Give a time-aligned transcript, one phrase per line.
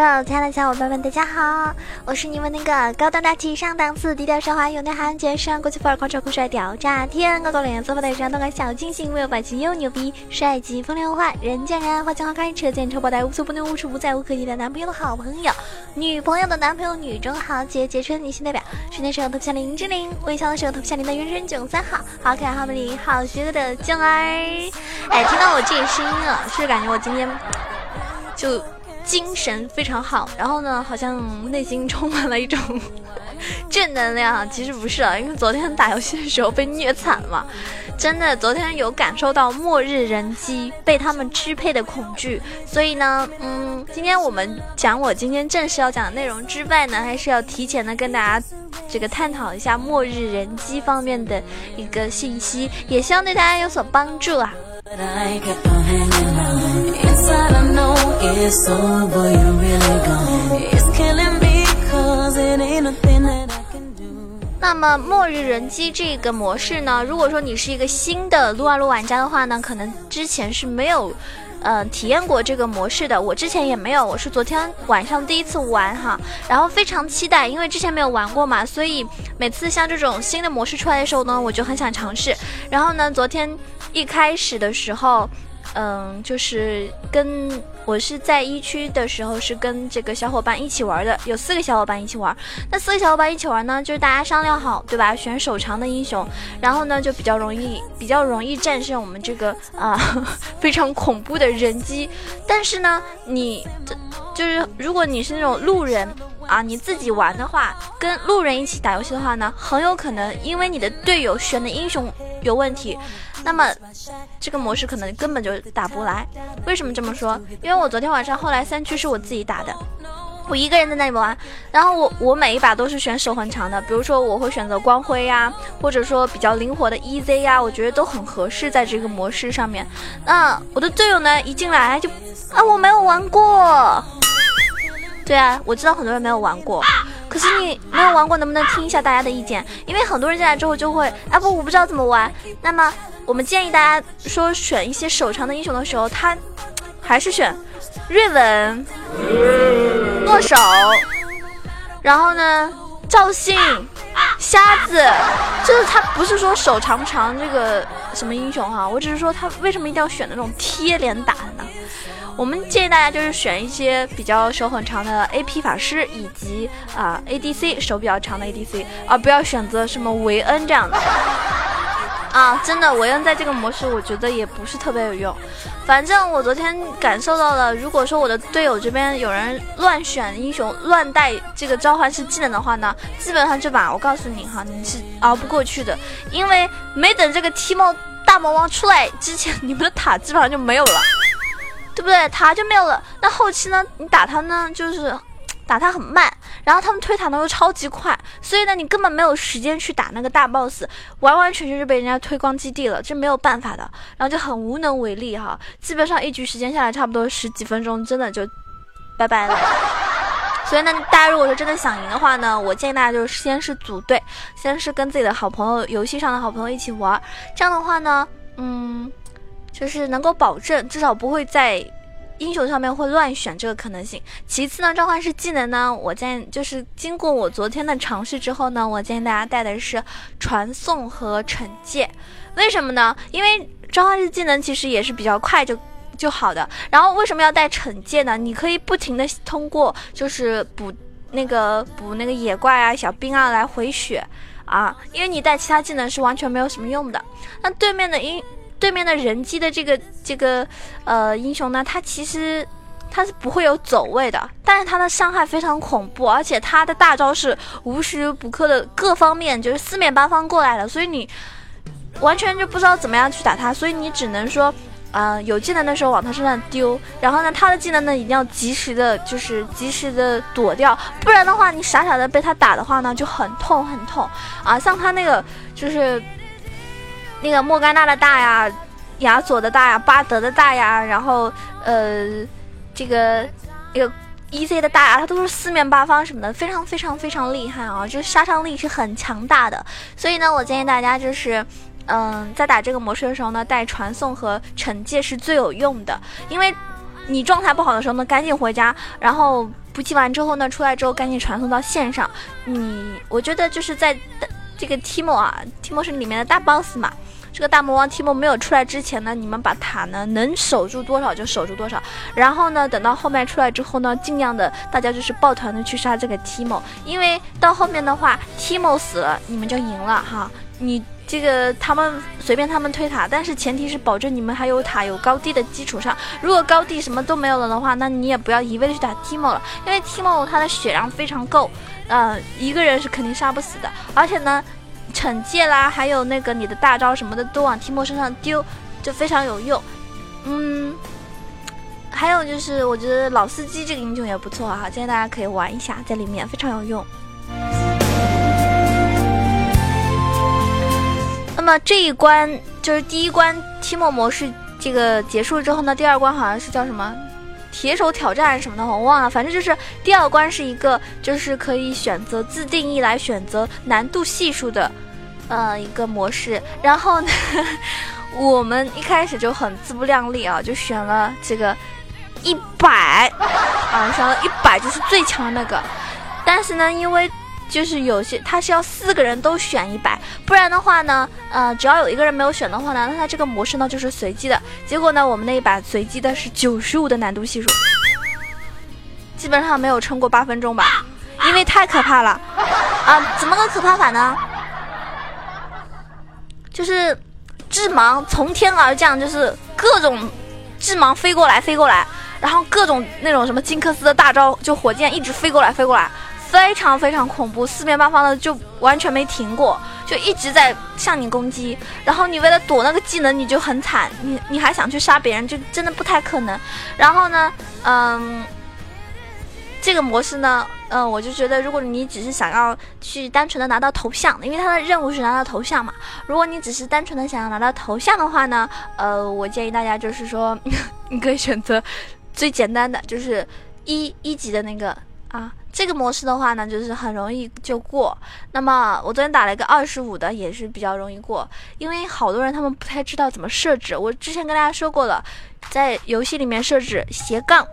[0.00, 15.50] Hello，亲爱的小伙伴们，大家好，我是你们那个高端大气上档次、低调奢华有内涵、绝世国际范儿、狂拽酷帅屌炸天、高高冷颜色发带上动感小清新、没有霸气又牛逼、帅气风流坏、人见人爱、花见花开、车见车爆胎、无所不能、无处不在、无可替代男朋友的好朋友、
[15.94, 18.62] 女朋友的男朋友、女中豪杰、杰出女性代表、
[18.92, 24.06] 睡的时候头像林志玲、微笑的时候头像林的原神囧三号、好可爱、好美丽、好邪恶的囧儿。
[24.06, 27.28] 哎，听到我这个声音啊，是不是感觉我今天
[28.36, 28.62] 就？
[29.08, 32.60] 精神非常好，然后呢，好像内心充满了一种
[33.70, 34.48] 正能量。
[34.50, 37.46] 其实不是啊，因为昨天打游戏的时候被虐惨了，
[37.98, 42.42] 真的，昨天有感受到末日人机被他们支配的恐惧。
[42.66, 48.46] 所以呢，嗯，今天我们讲我今天正式要讲的内容之外呢，还是要提前的跟大家
[48.90, 51.42] 这个探讨一下末日人机方面的
[51.78, 54.52] 一个信息，也希望对大家有所帮助啊。
[64.60, 67.04] 那么末日人机这个模式呢？
[67.06, 71.12] 如果说你是一个新的撸啊撸玩家的话呢，可能之前是没有，
[71.60, 73.20] 呃，体验过这个模式的。
[73.20, 76.18] 我之前也没有，我是昨天晚上第一次玩哈，
[76.48, 82.34] 然后非常期待，因为之前没有玩过嘛，所以每次像这种新的模式出来的时候呢，我就很想尝试。
[82.70, 83.50] 然后呢，昨天
[83.98, 85.28] 一开始的时候。
[85.74, 92.34] 嗯，就是跟我是在一区的时候，是跟这个小伙伴一起玩的，有四个小伙伴一起玩。
[92.70, 95.14] 那四个小伙伴一起玩呢，就是大家商量好，对吧？
[95.14, 96.26] 选手长的英雄，
[96.58, 100.26] 然后呢就比较容易，比较容易战胜我们这个啊
[100.58, 102.08] 非常恐怖的人机。
[102.46, 103.94] 但是呢，你这
[104.34, 106.08] 就是如果你是那种路人
[106.46, 112.10] 啊，你自己玩的话，跟路人一起打游戏的话呢，很有可能因为你的队友选的英雄
[112.42, 112.98] 有问题。
[113.44, 113.66] 那么，
[114.40, 116.26] 这个模式可能根本就打不来。
[116.66, 117.40] 为什么这么说？
[117.62, 119.72] 因为我昨天晚上后来三区是我自己打的，
[120.48, 121.36] 我一个人在那里玩。
[121.70, 129.86] 然后我我每一把都是选手很长的，比如说我会选择光辉呀，或者说比较灵活的 EZ 呀，我觉得都很合适在这个模式上面。
[130.24, 132.08] 那我的队友呢，一进来就
[132.52, 134.04] 啊，我没有玩过。
[135.28, 136.82] 对啊，我知道很多人没有玩过。
[137.28, 139.62] 可是你没有玩过，能不能听一下大家的意见？
[139.84, 142.32] 因为很多人进来之后就会，啊不，我不知道怎么玩。
[142.62, 142.90] 那么
[143.26, 146.34] 我们建议大家说选一些手长的英雄的时候，他
[147.02, 147.54] 还是选
[148.08, 148.86] 瑞文、
[150.24, 150.56] 诺手，
[152.00, 152.72] 然后呢，
[153.06, 153.54] 赵信、
[154.38, 155.06] 瞎子，
[155.62, 157.86] 就是他不是说手长不长这个
[158.18, 161.64] 什么英雄哈，我只是说他为什么一定要选那种贴脸打的呢？
[162.36, 170.98] 我们建议大家就是选一些比较手很长的 AP 法师，以及啊 ADC 手比较长的 ADC，而不要选择什么维恩这样的。
[172.32, 175.34] 啊，真的维恩在这个模式我觉得也不是特别有用。
[175.86, 185.98] 反正我昨天感受到了，如果说我的队友这边有人乱选英雄、乱带这个召唤师技能的话呢，基本上这把我告诉你哈，你是熬不过去的，
[186.30, 187.96] 因为没等这个 T MO
[188.28, 191.00] 大魔王出来之前，你们的塔基本上就没有了。
[191.96, 192.28] 对不对？
[192.28, 193.02] 塔就没有了。
[193.20, 193.82] 那后期呢？
[193.96, 195.12] 你打他呢，就是
[195.66, 200.84] 打他很慢，然后他们推塔呢又超级快，所以呢，你根本没有时间去打那个大 boss，
[201.18, 203.78] 完完全全就被人家推光基地了，这没有办法的。
[204.16, 205.58] 然后就很无能为力哈。
[205.80, 208.48] 基本上一局时间下来，差不多十几分钟，真的就
[209.18, 210.07] 拜拜了。
[210.68, 214.22] 所以呢，大家如果说真的想赢的话呢，我建议大家就是先是组队，
[214.54, 217.20] 先是跟自己的好朋友，游戏上的好朋友一起玩，
[217.56, 219.10] 这样的话呢，嗯。
[219.70, 221.84] 就是能够保证至少不会在
[222.38, 224.20] 英雄上面会乱选这个可能性。
[224.44, 230.02] 其次呢，召唤师技能呢，我建议就是经过我昨天的尝试之后呢，我建议大家带的是
[230.40, 232.10] 传送和惩戒。
[232.56, 233.14] 为什么呢？
[233.30, 235.78] 因为召唤师技能其实也是比较快就
[236.18, 236.68] 就好的。
[236.90, 238.36] 然后为什么要带惩戒呢？
[238.36, 240.92] 你可以不停的通过就是补
[241.30, 244.22] 那个补那个野怪啊、小兵啊来回血
[244.66, 247.24] 啊，因为你带其他技能是完全没有什么用的。
[247.62, 248.42] 那对面的英。
[248.80, 250.64] 对面的人机的这个这个
[251.02, 252.64] 呃英雄呢，他其实
[253.10, 261.28] 他是不会有走位的，但是他的伤害非常恐怖，而且他的大招是无时无刻的各方面就是四面八方过来的，所以你
[262.20, 264.72] 完全就不知道怎么样去打他，所以你只能说
[265.12, 274.28] 啊有技能的时候往他身上丢，然后呢他的技能呢一定要及时的，就是及时的躲掉，不然的话你傻傻的被他打的话呢就很痛很痛
[274.64, 275.44] 啊，像他那个
[275.74, 276.22] 就是。
[277.40, 278.68] 那个莫甘娜的大呀，
[279.20, 281.52] 亚索的大呀，巴德的大呀，然后
[281.84, 282.44] 呃，
[282.92, 283.48] 这个
[283.94, 284.12] 那个
[284.50, 288.04] EZ 的大呀，他都是四面八方什么的，非常非常非常厉害啊！
[288.04, 289.86] 就是杀伤力是很强大的。
[290.16, 291.64] 所以呢，我建议大家就是，
[292.08, 296.18] 嗯，在打这个模式的时候呢，带传送和惩戒是最有用的，
[296.48, 296.74] 因为
[297.26, 302.28] 你状态不好的时候呢，赶紧回家，然后补给完之后呢，出来之后赶紧传送到线上。
[302.64, 304.16] 你我觉得就是在
[304.76, 307.12] 这个 Timo 啊，Timo 是里面的大 boss 嘛。
[307.50, 312.00] 这个大魔王 Timo 没有出来之前呢，你们把塔呢能守住多少就守住多少。
[312.34, 320.48] 然后呢，等到后面出来之后呢，尽量的大家就是抱团的去杀这个 Timo，因为到后面的话，Timo 死了，你们就赢了哈。
[320.78, 326.16] 你这个他们随便他们推塔，但是前提是保证你们还有塔有高地的基础上。
[326.40, 331.70] 如果高地什么都没有了的话，那你也不要一味的去打 Timo 了，因为 Timo 他的血量非常够，
[332.08, 334.64] 呃，一个人是肯定杀不死的，而且呢。
[335.14, 338.62] 惩戒啦，还有那个你的大招什么的都往提莫身上丢，
[339.02, 339.82] 就非常有用。
[340.44, 340.94] 嗯，
[342.10, 347.04] 还有就是我觉得老司机这个英雄也不错哈，建议大家可以玩一下，在里面非常有用。
[351.68, 352.50] 么这一关
[352.80, 354.50] 就是第一关提莫模式
[354.80, 357.14] 这个结束之后呢，第二关好像是叫什么？
[357.70, 359.28] 铁手挑战什么的，我忘了。
[359.28, 364.90] 反正就是第二关是一个，就是可以选择自定义来选择难度系数的，
[365.48, 366.60] 呃，一个模式。
[366.80, 367.28] 然后呢，
[368.38, 371.76] 我们一开始就很自不量力啊，就选了这个
[372.42, 373.30] 一百
[373.92, 375.80] 啊，选了一百就是最强的那个。
[376.46, 377.30] 但是呢，因为
[377.68, 384.60] 就是有些他是要四个人都选一百，不然的话呢，呃，只要有一个人没有选的话呢，那他这个模式呢就是随机的。
[384.86, 387.68] 结果呢，我们那一把随机的是九十五的难度系数，
[389.36, 391.04] 基本上没有撑过八分钟吧，
[391.46, 392.40] 因为太可怕了
[393.06, 393.36] 啊！
[393.38, 394.36] 怎么个可怕法呢？
[396.72, 397.16] 就是
[397.68, 400.28] 致盲从天而降，就是各种
[400.78, 402.06] 致盲飞过来飞过来，
[402.40, 406.10] 然后各种那种什么金克斯的大招，就火箭一直飞过来飞过来。
[406.50, 411.76] 非常非常恐怖，四面八方的就完全没停过，就一直在向你攻击。
[412.04, 416.58] 然后你为了躲那个技能，你就很惨，你你还想去杀别人，就真的不太可能。
[416.96, 417.52] 然后呢，
[417.84, 418.42] 嗯，
[419.82, 425.92] 这个模式呢，嗯，我就觉得，如果你只是想要去单纯的拿到头像，因为它的任务是拿到头像嘛。
[426.26, 430.58] 如果你只是单纯的想要拿到头像的话呢，呃，我建议大家就是说，
[431.10, 431.82] 你可以选择
[432.32, 433.46] 最简单的，就是
[433.84, 434.96] 一一级的那个
[435.28, 435.52] 啊。
[435.70, 438.16] 这个模式的话呢，就是很容易就过。
[438.52, 441.48] 那么我昨天打了一个二十五的，也是比较容易过，
[441.78, 443.96] 因为好多人他们不太知道怎么设置。
[443.96, 445.22] 我之前跟大家说过了，
[445.70, 447.64] 在游戏里面设置斜杠。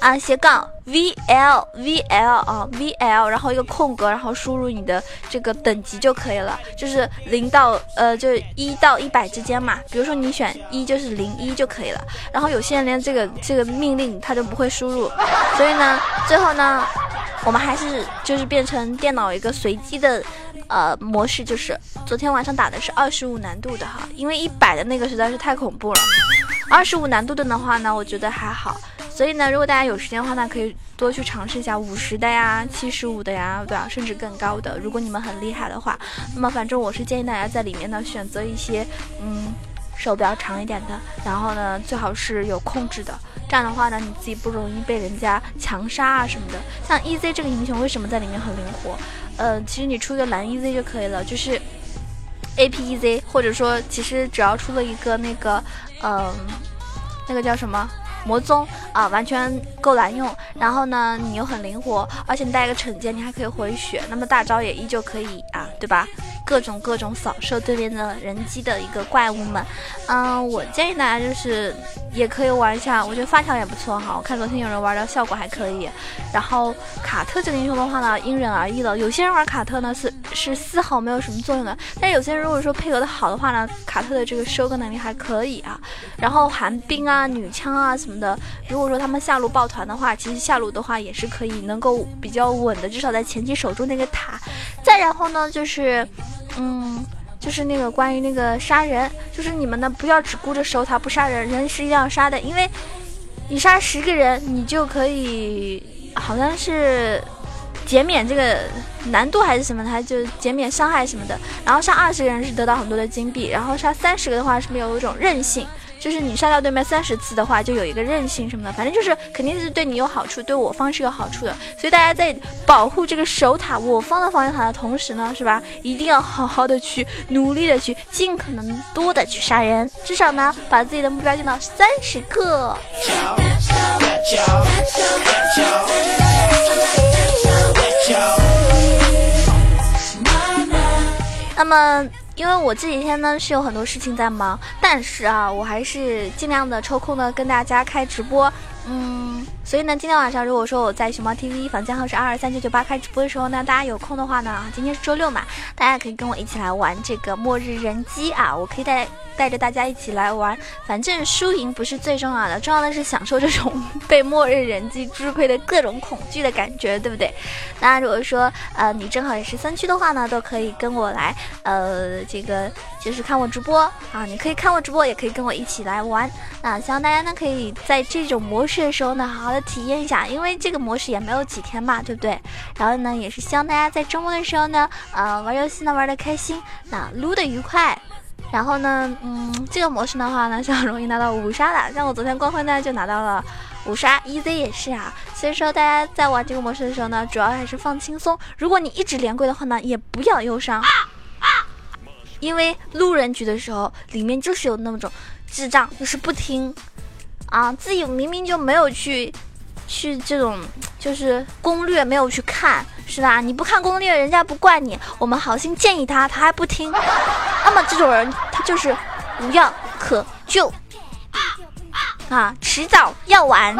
[0.00, 9.78] 啊，斜杠 V L V L 啊 V L，然后一个空格，然后输入你的这个等级就可以了，就是零到呃，就是一到一百之间嘛。
[9.90, 12.00] 比如说你选一，就是零一就可以了。
[12.32, 15.10] 然后有些人连这个这个命令他都不会输入，
[15.56, 16.86] 所以呢，最后呢，
[17.44, 20.22] 我们还是就是变成电脑一个随机的
[20.68, 21.76] 呃模式，就是
[22.06, 26.00] 昨天晚上打的是二十五难度的哈，因为一百的那个实在是太恐怖了。
[26.68, 28.76] 二十五难度的的话呢，我觉得还好。
[29.16, 33.88] 所以呢，如果大家有时间的话呢，可以多去尝试一下五十的呀、七十五的呀，对吧？
[33.88, 34.78] 甚至更高的。
[34.78, 35.98] 如果你们很厉害的话，
[36.34, 38.86] 那么反正我是建议大家在里面呢选择一些
[39.22, 39.54] 嗯
[39.96, 43.18] 手比较长一点的，然后呢最好是有控制的，
[43.48, 46.58] 这样的话呢你自己不容易被人家强杀啊什么的。
[46.86, 48.98] 像 EZ 这个英雄为什么在里面很灵活？
[49.38, 51.58] 呃，其实你出个蓝 EZ 就可以了，就是
[52.58, 55.64] AP EZ，或者说其实只要出了一个那个
[56.02, 56.34] 嗯
[57.26, 57.88] 那个叫什么？
[58.26, 60.28] 魔宗啊，完全够难用。
[60.54, 64.02] 然后呢，你又很灵活，而且你带一个惩戒，你还可以回血。
[64.10, 66.06] 那么大招也依旧可以啊，对吧？
[66.46, 69.62] 各种各种扫射对面的人机的一个怪物们。
[70.06, 71.74] 嗯，我建议大家就是
[72.12, 74.14] 也可以玩一下，我觉得发条也不错哈。
[74.16, 75.88] 我看昨天有人玩的效果还可以。
[76.32, 78.96] 然后卡特这个英雄的话呢，因人而异了。
[78.96, 85.78] 有些人玩卡特呢是是丝毫没有什么作用的，但有些人如果说配合的好的话呢，卡特的这个收割能力还可以啊。
[86.16, 88.16] 然后寒冰啊、女枪啊什么。
[88.16, 94.40] 的，如果说他们下路抱团的话，其实下路的话也是可以能够比较稳的，至少在前期守住那个塔。
[94.82, 96.08] 再然后呢，就是，
[96.58, 97.04] 嗯，
[97.38, 102.68] 就是那个关于那个杀人，就是你们呢不要只顾着守塔不杀人，人是一定要杀的，因为
[103.48, 107.22] 你杀十个人，你就可以好像是
[107.84, 108.58] 减免这个
[109.10, 111.38] 难度还是什么的，还就减免伤害什么的。
[111.64, 115.66] 然后杀二十个人是得到很多的金币，然后杀三十个的话是没有一种韧性。
[116.06, 121.52] 就是你杀掉对面三十次的话，就有一个韧性什么的，反正就是肯定是对你有好处，对我方是有好处的。
[121.76, 122.32] 所以大家在
[122.64, 125.60] 保护这个守塔我方的防御塔的同时呢，是吧？
[125.82, 132.78] 一定要好好的去努力的去尽可能多的去杀人，至少呢把自己的目标定到三十个。
[141.56, 142.08] 那么。
[142.36, 148.52] 因为我这几天呢是有很多事情在忙，但是啊，我还是尽量的抽空呢跟大家开直播。
[148.86, 149.25] 嗯，
[149.66, 155.42] 所以呢，今天晚上如果说我在熊猫 TV 房间号是二二三九九八开直播的时候呢，大家有空的话呢，今天是周六嘛，
[155.74, 160.56] 大家可以跟我一起来玩这个末日人机啊，我可以带带着大家一起来玩，
[160.86, 163.72] 反正输赢不是最重要的，重要的是享受这种
[164.06, 167.34] 被末日人机支配的各种恐惧的感觉，对不对？
[167.80, 172.70] 那如果说呃你正好也是三区的话呢，都可以跟我来呃这个
[173.02, 173.80] 就是看我直播
[174.12, 176.30] 啊，你可以看我直播，也可以跟我一起来玩。
[176.62, 178.76] 那希望大家呢可以在这种模式。
[178.76, 182.40] 的时候呢，好好体验一下，因为这个模式也没有几天嘛，对不对？
[182.78, 187.98] 然后呢，也是希望大家在周末的时候呢，呃，玩游戏呢玩的开心，那撸的愉快。
[188.52, 191.92] 然后呢，嗯，这个模式的话呢，是很容易拿到五杀的。
[191.92, 193.44] 像我昨天光辉呢就拿到了
[193.86, 195.12] 五杀，EZ 也是啊。
[195.34, 198.38] 所以说大家在玩这个模式的时候呢，主要还是放轻松。
[198.56, 200.82] 如果你一直连跪的话呢，也不要忧伤，
[202.38, 205.10] 因为路人局的时候，里面就是有那么种
[205.50, 206.72] 智障，就是不听。
[207.46, 209.32] 啊，自己明明就没有去，
[209.86, 210.58] 去这种
[210.98, 213.40] 就是攻略没有去看，是吧？
[213.40, 214.98] 你不看攻略，人家不怪你。
[215.18, 216.90] 我们好心建议他，他还不听。
[217.64, 218.94] 那么这种人，他就是
[219.40, 220.72] 无药可救
[222.28, 223.76] 啊，迟早要完。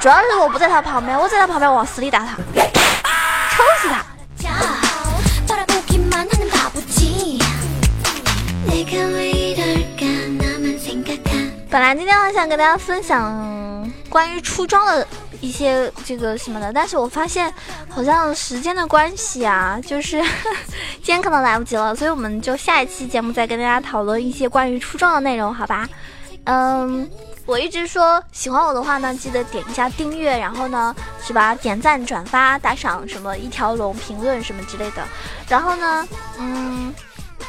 [0.00, 4.04] 主要是我不在他旁边，我在他旁边往死里打他，抽死他。
[11.70, 13.22] 本来今天还想跟大家分享
[14.08, 15.06] 关于出装的
[15.40, 17.52] 一些这个什么的，但是我发现
[17.88, 20.20] 好像时间的关系啊，就是
[21.02, 25.88] 今天可能来不及了，所以我们就下一期节目再跟大家讨论一些关于出装的内容，好吧？
[26.44, 27.08] 嗯，
[27.44, 31.54] 我一直说喜欢我的话呢，记得点一下订阅，然后呢是吧？
[31.54, 35.02] 点赞、转发、打赏什么一条龙、评论什么之类的，
[35.48, 36.94] 然后呢，嗯。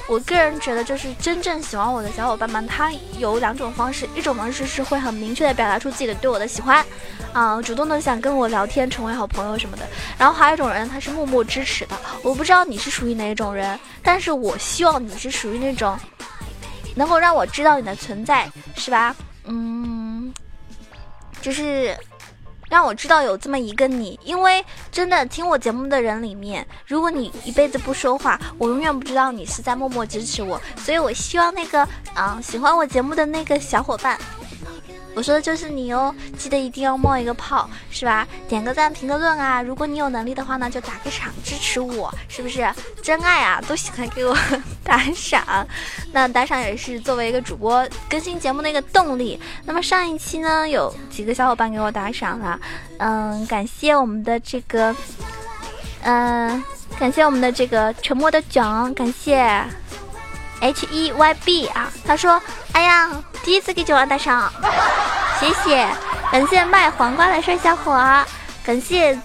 [0.09, 6.83] 我个人觉得，就是真正喜欢我的小伙伴们，他有两种方式，一种方式是会很明确的表达出自己的对我的喜欢，
[7.31, 9.87] 啊，主动的想跟我聊天，成为好朋友什么的。
[10.17, 11.95] 然后还有一种人，他是默默支持的。
[12.23, 15.95] 我不知道你是属于哪一种人，但是我希望你是属于那种，
[16.95, 19.15] 能够让我知道你的存在，是吧？
[19.45, 20.33] 嗯，
[21.39, 21.95] 就是。
[22.69, 30.61] 让我知道有这么一个你，因为真的听我节目的人里面，如果你一辈子不说话，我永远不知道你是在默默支持我。
[30.77, 34.17] 所以我希望那个，嗯，喜欢我节目的那个小伙伴。
[35.19, 38.25] 我说的就是你哦，记得一定要冒一个泡，是吧？
[38.47, 39.61] 点个赞，评个论啊！
[39.61, 42.65] 如果你有能力的话呢，就打个赏支持我，是不是？
[43.03, 44.33] 真爱啊，都喜欢给我
[44.81, 45.43] 打赏。
[46.13, 49.38] 那打赏也是作为一个主播更新节目的一个动力。
[49.65, 52.57] 那么上一期呢，有几个小伙伴给我打赏了，
[52.99, 54.95] 嗯，感谢我们的这个，
[56.03, 56.63] 嗯，
[56.97, 59.61] 感谢我们的这个沉默的囧，感谢。
[60.61, 62.41] H E Y B 啊，他说
[62.73, 63.09] ：“哎呀，
[63.45, 64.51] 第一次给九万打赏，
[65.39, 65.88] 谢谢，
[66.31, 67.93] 感谢卖黄瓜的帅小伙，
[68.63, 69.17] 感谢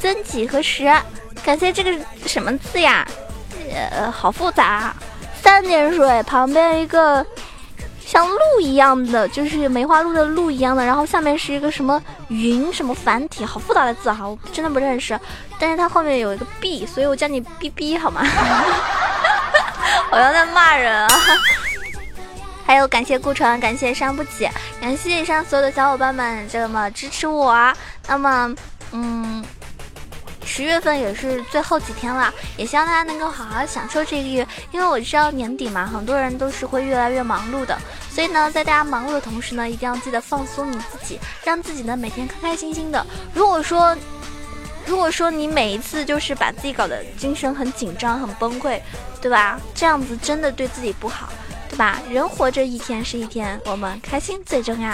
[0.00, 0.92] 曾几何时，
[1.44, 1.96] 感谢这个
[2.26, 3.06] 什么字呀？
[3.92, 4.92] 呃，好复杂，
[5.40, 7.24] 三点水旁边一个
[8.04, 15.18] 像鹿一样的，就是梅花鹿的鹿一样的，然后下面是一个什么云什么繁体，好复杂的字哈，我真的不认识，
[15.58, 18.22] 但是它后面有一个 B，所以我叫你 B B 好吗？”
[20.10, 21.08] 好像在骂人啊！
[22.70, 24.48] 还有感谢顾城，感谢伤不起，
[24.80, 27.52] 感谢以上所有的小伙伴们这么支持我。
[28.06, 28.54] 那么，
[28.92, 29.44] 嗯，
[30.44, 37.76] 十月份也是最后几天了，也希望大家能够好好享受这个月，因为我知道年底嘛，很多人都是会越来越忙碌的。
[38.08, 43.04] 所以呢，在大家忙碌的同时呢，一定要记得放松你自己，让自己呢每天开开心心的。
[43.34, 43.96] 如果说，
[44.86, 48.80] 如果说你每一次就是把自己搞得精神很紧张、很崩溃，
[49.20, 49.58] 对吧？
[49.74, 51.32] 这样子真的对自己不好，
[51.80, 51.98] 吧？
[52.10, 54.90] 人活着一天是一天，我们开心最重要。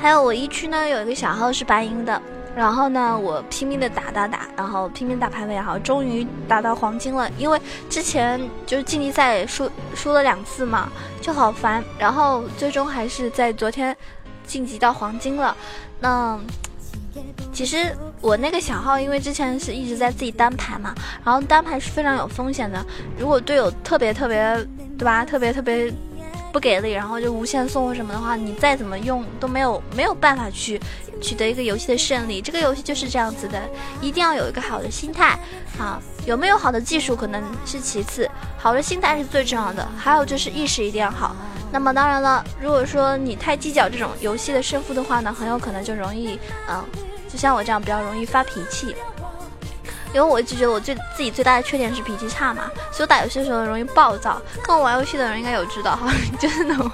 [0.00, 2.22] 还有我一区呢，有一个小号是白银的。
[2.56, 7.30] 然后呢，我拼命的打打打，然后拼命打排位，好，终于打到黄金了。
[7.36, 10.88] 因为之前就是竞技赛输输了两次嘛，
[11.20, 11.84] 就好烦。
[11.98, 13.94] 然后最终还是在昨天
[14.46, 15.54] 晋级到黄金了。
[16.00, 16.40] 那
[17.52, 22.84] 其实我那个小号，因为之前是一直在自己单排嘛，然后单排是非常有风险的。
[23.18, 24.66] 如果队友特别特别，
[24.98, 25.24] 对吧？
[25.24, 25.92] 特别特别
[26.52, 30.80] 不给力，然后就无限送或什么的话，你再怎么用都没有没有办法去
[31.20, 32.40] 取得一个游戏的胜利。
[32.40, 33.60] 这个游戏就是这样子的，
[34.00, 35.38] 一定要有一个好的心态
[35.78, 36.00] 啊。
[36.26, 39.86] 有没有好的技术可能是其次，好的心态是最重要的。
[39.96, 41.34] 还有就是意识一定要好。
[41.72, 46.84] 那么当然了，如果说你太计较这种游戏的胜负的话呢，很有可能就容易，嗯，
[47.28, 48.96] 就像我这样比较容易发脾气。
[50.12, 54.42] 因为我一直觉得我最自己最大的缺点是脾气差嘛，所以打游戏的时候容易暴躁。
[54.64, 56.10] 跟我玩游戏的人应该有知道哈，
[56.40, 56.90] 就是那种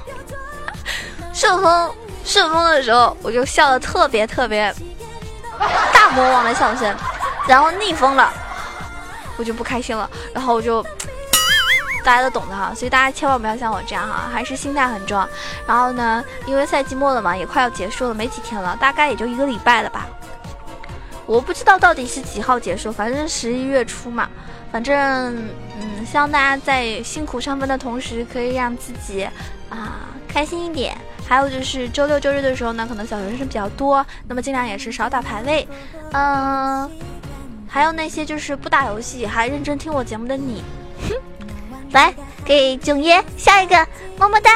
[1.33, 1.91] 顺风
[2.23, 4.71] 顺风的时候，我就笑的特别特别
[5.95, 6.95] 大魔王的笑声，
[7.49, 8.31] 然后逆风了，
[9.39, 10.85] 我就不开心了，然后我就。
[12.07, 15.29] 大家都懂的哈，所以大家千万不要像我这样哈，还是心态很重要。
[15.67, 20.07] 然后呢，因为赛季末了嘛，也快要结束了，没几天了，大概也就一个礼拜了吧。
[21.27, 24.29] 我不知道到底是几号结束，反正十一月初嘛。
[24.71, 24.97] 反正
[25.81, 29.29] 嗯，希望大家在辛苦上班的同时，可以让自己
[29.69, 30.97] 啊开心一点。
[31.29, 35.67] 还有就是周六周日的时候呢，可能小学生比较多，那么尽量也是少打排位。
[36.13, 36.89] 嗯，
[37.67, 40.63] 还有那些就是不打游戏还认真听我节目的你，
[41.09, 41.17] 哼。
[41.97, 43.75] 来给囧爷下一个
[44.19, 44.51] 么么哒。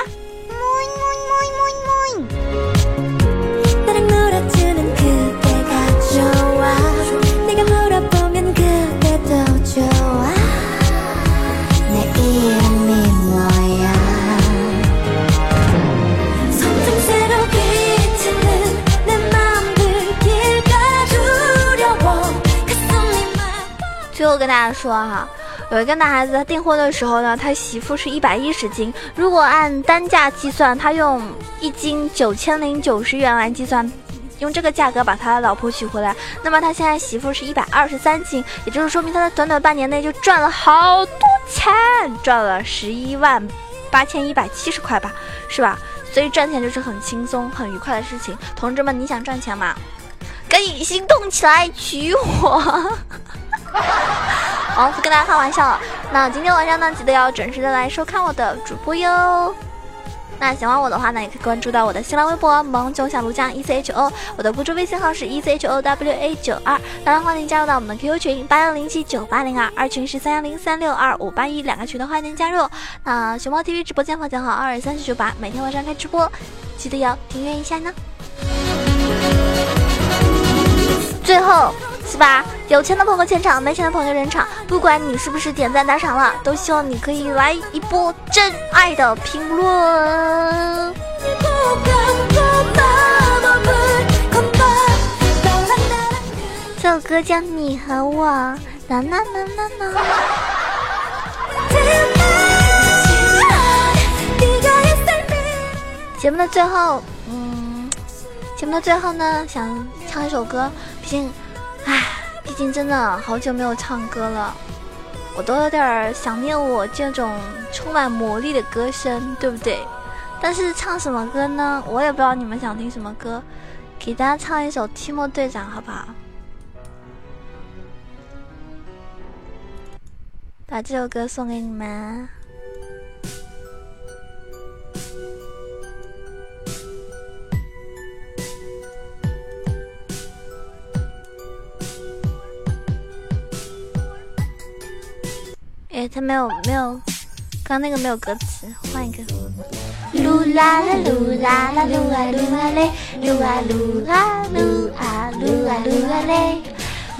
[24.12, 25.26] 最后跟大家说哈。
[25.70, 28.92] 有一个男孩子，他订婚的时候呢，他媳妇是一百一十斤。
[29.14, 31.22] 如果按单价计算，他用
[31.60, 33.88] 一斤九千零九十元来计算，
[34.40, 41.72] 用这个价格把他老婆娶回来，那么他现在媳妇是一百二十三斤，也就是说明他在短短半年内就赚了好多钱，
[42.20, 43.46] 赚了十一万
[43.92, 45.12] 八千一百七十块吧，
[45.48, 45.78] 是吧？
[46.12, 48.36] 所以赚钱就是很轻松、很愉快的事情。
[48.56, 49.72] 同志们，你想赚钱吗？
[50.48, 52.92] 赶紧行动起来，娶我！
[54.74, 55.80] 好，不跟大家开玩笑了。
[56.12, 59.54] 那今天晚上呢，记得要准时的来收看我的主播哟。
[60.38, 66.80] 那喜欢我的话呢，也可以关注到我的新浪微博“萌囧小卢酱 E C H O”，我的公众微信号是 E C H O W A 九二。
[67.04, 72.66] 当然，欢迎加入到我们的 QQ 群八幺零七九八零二，二群是三幺零三六二五八一，两个群的欢迎加入。
[73.04, 76.30] 那熊猫 TV 直播间房间号二二三四九八，每天晚上开直播，
[76.78, 77.92] 记得要订阅一下呢。
[81.22, 81.74] 最后。
[82.10, 82.44] 是吧？
[82.66, 84.44] 有钱的朋友前场，没钱的朋友人场。
[84.66, 90.92] 不管你是不是点赞打赏了，都希望你可以来一波真爱的评论。
[96.82, 98.26] 这首歌叫《你和我》。
[98.28, 98.56] 啦
[98.88, 99.22] 啦啦
[99.56, 100.02] 啦啦。
[106.18, 107.88] 节目的最后，嗯，
[108.56, 110.68] 节目的最后呢，想唱一首歌，
[111.00, 111.32] 毕竟。
[112.50, 114.52] 毕竟真的好久没有唱歌了，
[115.36, 117.38] 我都有点想念我这种
[117.72, 119.78] 充满魔力的歌声，对不对？
[120.40, 121.80] 但是唱什么歌呢？
[121.86, 123.40] 我也不知道你们想听什么歌，
[124.00, 126.06] 给大家唱一首《提莫队长》好不好？
[130.66, 132.28] 把这首歌送给你们。
[146.00, 146.98] 哎，他没有没有，
[147.62, 149.22] 刚那个没有歌词，换一个。
[150.14, 156.62] 噜啦啦噜啦啦噜啊噜啊嘞，噜啊噜啊噜啊噜啊噜啊嘞，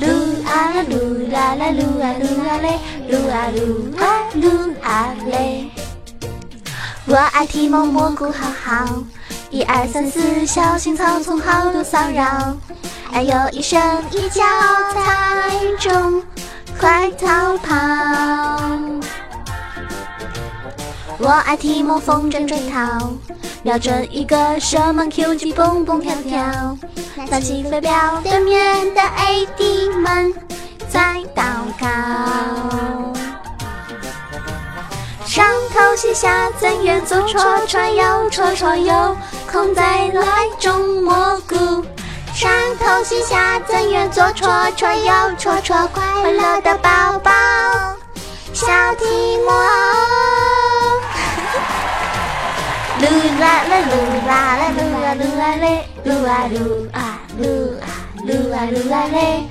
[0.01, 2.79] 噜啊啦噜啦啦噜啊噜啊嘞，
[3.11, 4.03] 噜啊噜啊
[4.35, 5.71] 噜啊嘞。
[7.05, 9.05] 我爱提莫蘑菇好好，
[9.51, 12.57] 一二三四小心草丛好多骚扰，
[13.13, 13.79] 哎呦一声
[14.11, 14.43] 一脚
[14.95, 16.23] 踩中。
[16.81, 17.77] 快逃跑！
[21.19, 23.13] 我爱提莫风筝追逃，
[23.63, 26.79] 瞄准一个射门 QG，蹦蹦跳跳，
[27.31, 30.33] 拿起飞镖，对面的 AD 们
[30.89, 31.43] 在祷
[31.79, 31.87] 告。
[35.27, 39.15] 上头写下怎愿左戳戳右戳戳右，
[39.53, 41.85] 空在来种蘑菇。
[42.41, 47.31] 上头卸下，怎愿左戳戳右戳戳，快乐的宝宝，
[48.55, 49.53] 小提莫。
[52.99, 53.05] 噜
[53.39, 53.93] 啦啦噜
[54.27, 57.45] 啦啦噜啊噜啊嘞，噜啊噜啊噜
[57.77, 59.45] 啊噜啊噜啊嘞，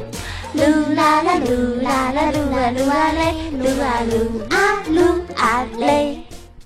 [0.56, 3.22] 噜啦啦噜啦啦噜啊噜啊嘞，
[3.54, 4.12] 噜啊噜
[4.50, 4.58] 啊
[4.90, 4.98] 噜
[5.36, 6.26] 啊嘞。